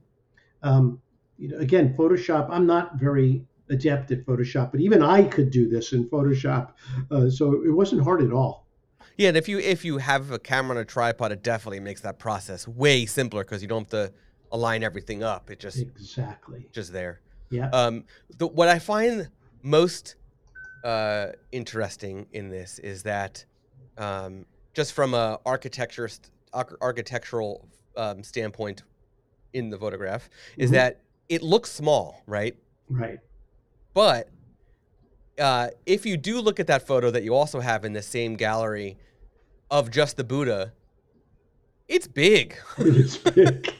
um, 0.63 0.99
you 1.37 1.49
know, 1.49 1.57
again, 1.57 1.95
Photoshop. 1.95 2.49
I'm 2.49 2.65
not 2.65 2.95
very 2.95 3.45
adept 3.71 4.11
at 4.11 4.25
Photoshop, 4.25 4.71
but 4.71 4.81
even 4.81 5.01
I 5.01 5.23
could 5.23 5.49
do 5.49 5.67
this 5.67 5.93
in 5.93 6.07
Photoshop. 6.09 6.73
Uh, 7.09 7.29
so 7.29 7.63
it 7.63 7.71
wasn't 7.71 8.03
hard 8.03 8.21
at 8.21 8.31
all. 8.31 8.67
Yeah, 9.17 9.29
and 9.29 9.37
if 9.37 9.47
you 9.47 9.59
if 9.59 9.83
you 9.83 9.97
have 9.97 10.31
a 10.31 10.39
camera 10.39 10.77
on 10.77 10.81
a 10.81 10.85
tripod, 10.85 11.31
it 11.31 11.43
definitely 11.43 11.79
makes 11.79 12.01
that 12.01 12.19
process 12.19 12.67
way 12.67 13.05
simpler 13.05 13.43
because 13.43 13.61
you 13.61 13.67
don't 13.67 13.91
have 13.91 14.09
to 14.09 14.13
align 14.51 14.83
everything 14.83 15.23
up. 15.23 15.49
It 15.49 15.59
just 15.59 15.79
exactly 15.79 16.67
just 16.71 16.91
there. 16.93 17.21
Yeah. 17.49 17.69
Um, 17.69 18.05
the, 18.37 18.47
what 18.47 18.67
I 18.67 18.79
find 18.79 19.29
most 19.61 20.15
uh, 20.83 21.27
interesting 21.51 22.27
in 22.31 22.49
this 22.49 22.79
is 22.79 23.03
that 23.03 23.45
um, 23.97 24.45
just 24.73 24.93
from 24.93 25.13
a 25.13 25.39
architecture 25.45 26.09
architectural 26.81 27.67
um, 27.97 28.23
standpoint 28.23 28.83
in 29.53 29.69
the 29.69 29.77
photograph 29.77 30.29
is 30.57 30.67
mm-hmm. 30.67 30.75
that 30.75 31.01
it 31.29 31.41
looks 31.41 31.71
small, 31.71 32.23
right? 32.25 32.55
Right. 32.89 33.19
But 33.93 34.29
uh, 35.39 35.69
if 35.85 36.05
you 36.05 36.17
do 36.17 36.39
look 36.39 36.59
at 36.59 36.67
that 36.67 36.87
photo 36.87 37.11
that 37.11 37.23
you 37.23 37.33
also 37.35 37.59
have 37.59 37.83
in 37.83 37.93
the 37.93 38.01
same 38.01 38.35
gallery 38.35 38.97
of 39.69 39.89
just 39.89 40.17
the 40.17 40.23
Buddha, 40.23 40.73
it's 41.87 42.07
big. 42.07 42.55
It's 42.77 43.17
big. 43.17 43.73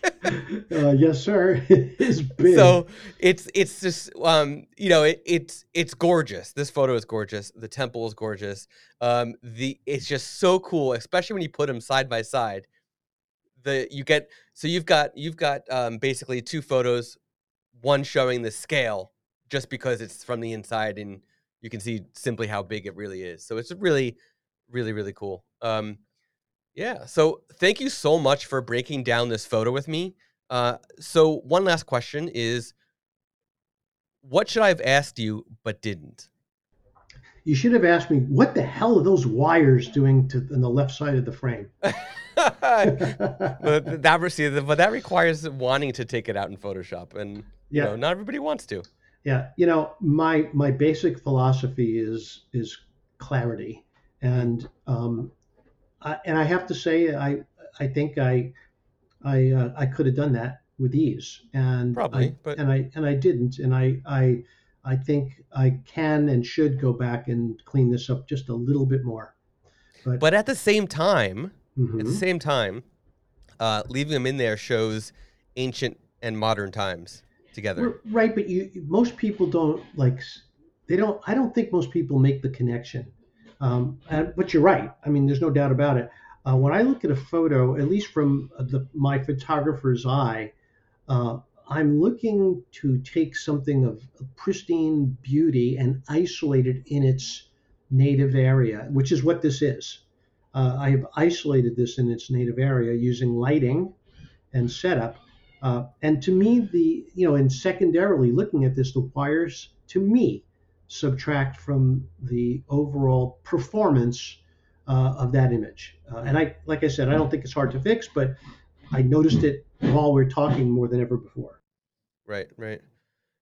uh, 0.72 0.92
yes, 0.92 1.24
sir. 1.24 1.64
It 1.70 2.00
is 2.00 2.22
big. 2.22 2.56
So 2.56 2.88
it's 3.20 3.48
it's 3.54 3.80
just 3.82 4.12
um 4.22 4.68
you 4.78 4.90
know 4.90 5.04
it, 5.04 5.22
it's 5.26 5.66
it's 5.74 5.94
gorgeous. 5.94 6.52
This 6.54 6.70
photo 6.70 6.94
is 6.96 7.06
gorgeous. 7.06 7.52
The 7.56 7.68
temple 7.68 8.06
is 8.08 8.14
gorgeous. 8.14 8.68
Um 9.00 9.36
the 9.42 9.80
it's 9.86 10.08
just 10.08 10.40
so 10.40 10.60
cool, 10.60 10.94
especially 10.94 11.36
when 11.36 11.44
you 11.44 11.50
put 11.50 11.68
them 11.68 11.82
side 11.82 12.10
by 12.10 12.22
side. 12.22 12.68
The 13.64 13.88
you 13.90 14.04
get 14.04 14.30
so 14.54 14.68
you've 14.68 14.86
got 14.86 15.18
you've 15.18 15.38
got 15.38 15.62
um 15.72 15.98
basically 15.98 16.42
two 16.42 16.62
photos, 16.62 17.18
one 17.82 18.04
showing 18.04 18.42
the 18.42 18.52
scale 18.52 19.11
just 19.52 19.70
because 19.70 20.02
it's 20.02 20.24
from 20.24 20.40
the 20.40 20.54
inside 20.54 20.98
and 20.98 21.22
you 21.62 21.70
can 21.70 21.80
see 21.80 22.02
simply 22.14 22.48
how 22.48 22.64
big 22.64 22.88
it 22.88 22.96
really 22.96 23.22
is. 23.22 23.46
So 23.46 23.58
it's 23.58 23.72
really 23.72 24.18
really 24.72 24.94
really 24.94 25.14
cool. 25.14 25.46
Um 25.62 26.00
yeah. 26.74 27.06
So 27.06 27.42
thank 27.56 27.80
you 27.80 27.90
so 27.90 28.18
much 28.18 28.46
for 28.46 28.62
breaking 28.62 29.04
down 29.04 29.30
this 29.30 29.46
photo 29.46 29.72
with 29.72 29.88
me. 29.88 30.16
Uh, 30.50 30.78
so 31.00 31.38
one 31.40 31.66
last 31.66 31.84
question 31.84 32.30
is, 32.34 32.74
what 34.22 34.50
should 34.50 34.64
I 34.64 34.70
have 34.70 34.82
asked 34.82 35.20
you 35.20 35.46
but 35.64 35.82
didn't? 35.82 36.30
You 37.44 37.56
should 37.56 37.74
have 37.74 37.86
asked 37.86 38.12
me 38.12 38.20
what 38.20 38.54
the 38.54 38.62
hell 38.62 39.00
are 39.00 39.04
those 39.04 39.26
wires 39.26 39.90
doing 39.90 40.28
to 40.28 40.48
on 40.54 40.62
the 40.62 40.70
left 40.70 40.92
side 40.92 41.16
of 41.16 41.26
the 41.26 41.32
frame. 41.32 41.70
but 41.82 41.96
that 42.36 44.64
but 44.66 44.78
that 44.78 44.92
requires 44.92 45.50
wanting 45.50 45.92
to 45.94 46.06
take 46.06 46.30
it 46.30 46.38
out 46.38 46.50
in 46.50 46.58
Photoshop, 46.58 47.16
and 47.16 47.44
yeah. 47.72 47.84
you 47.84 47.90
know, 47.90 47.96
not 47.96 48.12
everybody 48.12 48.38
wants 48.38 48.68
to. 48.68 48.84
Yeah, 49.24 49.50
you 49.56 49.68
know, 49.68 49.94
my 50.00 50.50
my 50.54 50.72
basic 50.72 51.20
philosophy 51.20 52.00
is 52.00 52.46
is 52.54 52.78
clarity, 53.20 53.86
and 54.22 54.68
um, 54.88 55.32
I, 56.02 56.18
and 56.26 56.38
I 56.38 56.44
have 56.44 56.66
to 56.68 56.76
say, 56.76 57.16
I 57.16 57.44
I 57.80 57.88
think 57.88 58.18
I 58.18 58.54
I 59.24 59.52
uh, 59.52 59.74
I 59.78 59.86
could 59.86 60.08
have 60.08 60.16
done 60.16 60.34
that 60.34 60.62
with 60.80 60.96
ease, 60.96 61.42
and 61.54 61.94
probably, 61.94 62.30
I, 62.30 62.36
but 62.42 62.58
and 62.58 62.72
I 62.72 62.90
and 62.96 63.06
I 63.06 63.14
didn't, 63.14 63.60
and 63.60 63.76
I 63.76 64.02
I 64.06 64.44
I 64.84 64.96
think 64.96 65.44
I 65.54 65.80
can 65.86 66.30
and 66.30 66.44
should 66.44 66.82
go 66.82 66.92
back 66.92 67.28
and 67.28 67.64
clean 67.66 67.92
this 67.92 68.10
up 68.10 68.28
just 68.28 68.50
a 68.50 68.56
little 68.56 68.88
bit 68.88 69.04
more. 69.04 69.36
But, 70.04 70.20
but 70.20 70.34
at 70.34 70.48
the 70.48 70.56
same 70.56 70.88
time, 70.88 71.52
mm-hmm. 71.78 72.00
at 72.00 72.06
the 72.06 72.12
mm-hmm. 72.12 72.20
same 72.20 72.40
time, 72.40 72.84
uh, 73.60 73.84
leaving 73.88 74.14
them 74.14 74.26
in 74.26 74.38
there 74.38 74.58
shows 74.58 75.14
ancient 75.56 76.00
and 76.24 76.38
modern 76.40 76.72
times 76.72 77.22
together. 77.54 78.00
Right, 78.06 78.34
but 78.34 78.50
you 78.50 78.72
most 78.88 79.18
people 79.18 79.48
don't 79.48 79.84
like 79.96 80.22
they 80.88 80.96
don't 80.96 81.22
I 81.26 81.34
don't 81.34 81.54
think 81.54 81.72
most 81.72 81.92
people 81.92 82.20
make 82.20 82.42
the 82.42 82.50
connection. 82.50 83.12
Um, 83.60 84.00
and, 84.10 84.34
but 84.36 84.54
you're 84.54 84.64
right. 84.64 84.92
I 85.06 85.10
mean, 85.10 85.28
there's 85.28 85.42
no 85.42 85.52
doubt 85.52 85.72
about 85.72 85.98
it. 85.98 86.10
Uh, 86.44 86.56
when 86.56 86.74
I 86.74 86.82
look 86.82 87.06
at 87.06 87.12
a 87.12 87.16
photo, 87.16 87.78
at 87.78 87.88
least 87.88 88.08
from 88.08 88.50
the, 88.58 88.88
my 88.94 89.20
photographer's 89.20 90.06
eye, 90.06 90.54
uh, 91.08 91.38
I'm 91.70 92.02
looking 92.02 92.64
to 92.82 92.98
take 93.00 93.36
something 93.36 93.86
of 93.86 94.02
pristine 94.36 95.16
beauty 95.22 95.78
and 95.78 96.02
isolate 96.10 96.66
it 96.66 96.84
in 96.88 97.04
its 97.04 97.50
native 97.92 98.36
area, 98.36 98.88
which 98.92 99.12
is 99.12 99.24
what 99.24 99.42
this 99.42 99.62
is. 99.62 100.00
Uh, 100.54 100.76
I 100.80 100.90
have 100.92 101.06
isolated 101.16 101.76
this 101.76 101.98
in 101.98 102.10
its 102.10 102.30
native 102.30 102.60
area 102.60 102.94
using 102.94 103.36
lighting 103.36 103.94
and 104.54 104.70
setup. 104.70 105.18
Uh, 105.62 105.86
and 106.02 106.22
to 106.24 106.32
me, 106.32 106.60
the 106.60 107.06
you 107.14 107.28
know, 107.28 107.36
and 107.36 107.52
secondarily 107.52 108.32
looking 108.32 108.66
at 108.66 108.76
this, 108.76 108.94
the 108.94 109.02
wires 109.14 109.70
to 109.88 110.00
me 110.00 110.44
subtract 110.88 111.58
from 111.58 112.06
the 112.24 112.62
overall 112.70 113.40
performance 113.44 114.38
uh, 114.88 115.14
of 115.18 115.32
that 115.32 115.54
image. 115.54 115.98
Uh, 116.12 116.18
and 116.18 116.38
I, 116.38 116.56
like 116.66 116.84
I 116.84 116.90
said, 116.90 117.08
I 117.08 117.14
don't 117.14 117.32
think 117.32 117.44
it's 117.44 117.54
hard 117.54 117.72
to 117.72 117.80
fix, 117.80 118.10
but 118.14 118.36
I 118.92 119.02
noticed 119.02 119.44
it 119.44 119.66
while 119.80 120.14
we're 120.14 120.30
talking 120.30 120.70
more 120.70 120.90
than 120.90 121.00
ever 121.00 121.16
before. 121.16 121.62
Right, 122.28 122.48
right. 122.58 122.82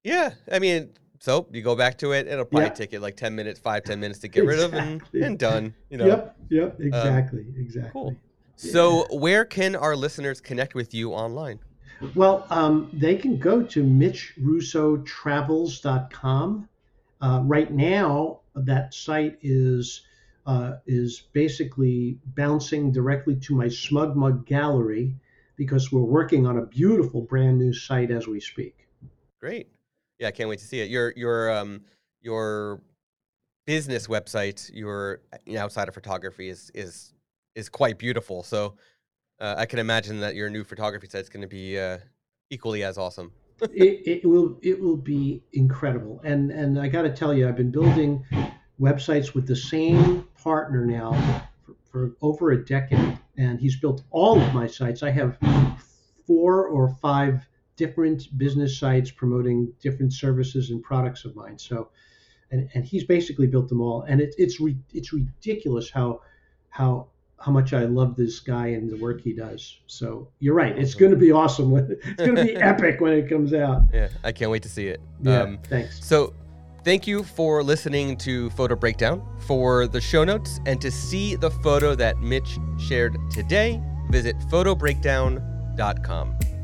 Yeah, 0.03 0.31
I 0.51 0.59
mean, 0.59 0.91
so 1.19 1.47
you 1.51 1.61
go 1.61 1.75
back 1.75 1.97
to 1.99 2.11
it, 2.11 2.27
it'll 2.27 2.45
probably 2.45 2.69
take 2.69 2.91
you 2.91 2.99
like 2.99 3.17
10 3.17 3.35
minutes, 3.35 3.59
five, 3.59 3.83
10 3.83 3.99
minutes 3.99 4.19
to 4.19 4.27
get 4.27 4.43
exactly. 4.43 4.79
rid 4.79 4.87
of 4.87 5.01
and, 5.13 5.23
and 5.23 5.39
done, 5.39 5.73
you 5.89 5.97
know. 5.97 6.05
Yep, 6.05 6.35
yep, 6.49 6.79
exactly, 6.79 7.41
um, 7.41 7.55
exactly. 7.57 7.91
Cool. 7.91 8.15
So, 8.55 9.07
where 9.09 9.45
can 9.45 9.75
our 9.75 9.95
listeners 9.95 10.41
connect 10.41 10.75
with 10.75 10.93
you 10.93 11.13
online? 11.13 11.59
Well, 12.15 12.47
um, 12.49 12.89
they 12.93 13.15
can 13.15 13.37
go 13.37 13.61
to 13.63 13.83
mitchrussotravels.com. 13.83 16.69
Uh, 17.21 17.41
right 17.43 17.71
now, 17.71 18.39
that 18.55 18.93
site 18.93 19.37
is 19.41 20.03
uh, 20.45 20.77
is 20.87 21.23
basically 21.33 22.17
bouncing 22.35 22.91
directly 22.91 23.35
to 23.35 23.55
my 23.55 23.65
SmugMug 23.65 24.45
gallery 24.45 25.15
because 25.55 25.91
we're 25.91 26.01
working 26.01 26.47
on 26.47 26.57
a 26.57 26.65
beautiful 26.65 27.21
brand 27.21 27.59
new 27.59 27.73
site 27.73 28.09
as 28.09 28.27
we 28.27 28.39
speak. 28.39 28.87
Great. 29.39 29.67
Yeah, 30.17 30.29
I 30.29 30.31
can't 30.31 30.49
wait 30.49 30.59
to 30.59 30.65
see 30.65 30.79
it. 30.79 30.89
Your 30.89 31.13
your 31.15 31.51
um 31.51 31.81
your 32.21 32.81
business 33.67 34.07
website, 34.07 34.71
your 34.73 35.21
outside 35.57 35.87
of 35.87 35.93
photography 35.93 36.49
is 36.49 36.71
is 36.73 37.13
is 37.55 37.69
quite 37.69 37.97
beautiful. 37.97 38.41
So 38.41 38.75
uh, 39.39 39.55
I 39.57 39.65
can 39.65 39.79
imagine 39.79 40.19
that 40.21 40.35
your 40.35 40.49
new 40.49 40.63
photography 40.63 41.07
site 41.07 41.21
is 41.21 41.29
going 41.29 41.41
to 41.41 41.47
be 41.47 41.79
uh, 41.79 41.99
equally 42.49 42.83
as 42.83 42.97
awesome. 42.97 43.31
it, 43.61 44.23
it 44.23 44.25
will 44.25 44.57
it 44.61 44.79
will 44.79 44.97
be 44.97 45.43
incredible. 45.53 46.21
And 46.23 46.51
and 46.51 46.79
I 46.79 46.87
got 46.87 47.01
to 47.03 47.13
tell 47.13 47.33
you, 47.33 47.47
I've 47.47 47.57
been 47.57 47.71
building 47.71 48.25
websites 48.79 49.33
with 49.33 49.45
the 49.45 49.55
same 49.55 50.25
partner 50.41 50.85
now 50.85 51.11
for, 51.65 51.75
for 51.91 52.15
over 52.21 52.51
a 52.51 52.65
decade 52.65 53.19
and 53.39 53.59
he's 53.59 53.77
built 53.77 54.03
all 54.11 54.39
of 54.39 54.53
my 54.53 54.67
sites. 54.67 55.01
I 55.01 55.11
have 55.11 55.37
four 56.27 56.67
or 56.67 56.89
five 57.01 57.47
different 57.77 58.37
business 58.37 58.77
sites 58.77 59.09
promoting 59.09 59.73
different 59.81 60.13
services 60.13 60.69
and 60.71 60.83
products 60.83 61.23
of 61.23 61.35
mine. 61.35 61.57
So, 61.57 61.89
and, 62.51 62.69
and 62.73 62.83
he's 62.83 63.05
basically 63.05 63.47
built 63.47 63.69
them 63.69 63.79
all. 63.79 64.01
And 64.03 64.19
it, 64.19 64.35
it's 64.37 64.59
re, 64.59 64.77
it's 64.93 65.13
ridiculous 65.13 65.89
how 65.89 66.21
how 66.67 67.07
how 67.41 67.51
much 67.51 67.73
I 67.73 67.85
love 67.85 68.15
this 68.15 68.39
guy 68.39 68.67
and 68.67 68.89
the 68.89 68.97
work 68.97 69.21
he 69.21 69.33
does. 69.33 69.77
So 69.87 70.27
you're 70.39 70.53
right. 70.53 70.77
It's 70.77 70.93
going 70.93 71.11
to 71.11 71.17
be 71.17 71.31
awesome. 71.31 71.71
When, 71.71 71.97
it's 72.03 72.15
going 72.15 72.35
to 72.35 72.43
be 72.43 72.55
epic 72.55 72.99
when 72.99 73.13
it 73.13 73.29
comes 73.29 73.53
out. 73.53 73.83
Yeah, 73.93 74.09
I 74.23 74.31
can't 74.31 74.51
wait 74.51 74.63
to 74.63 74.69
see 74.69 74.87
it. 74.87 75.01
Yeah, 75.21 75.43
um, 75.43 75.59
thanks. 75.69 76.05
So 76.05 76.33
Thank 76.83 77.07
you 77.07 77.23
for 77.23 77.61
listening 77.61 78.15
to 78.17 78.49
Photo 78.51 78.75
Breakdown. 78.75 79.21
For 79.39 79.87
the 79.87 79.99
show 79.99 80.23
notes 80.23 80.59
and 80.65 80.79
to 80.81 80.89
see 80.89 81.35
the 81.35 81.51
photo 81.51 81.93
that 81.95 82.19
Mitch 82.19 82.57
shared 82.77 83.17
today, 83.29 83.81
visit 84.09 84.37
photobreakdown.com. 84.49 86.58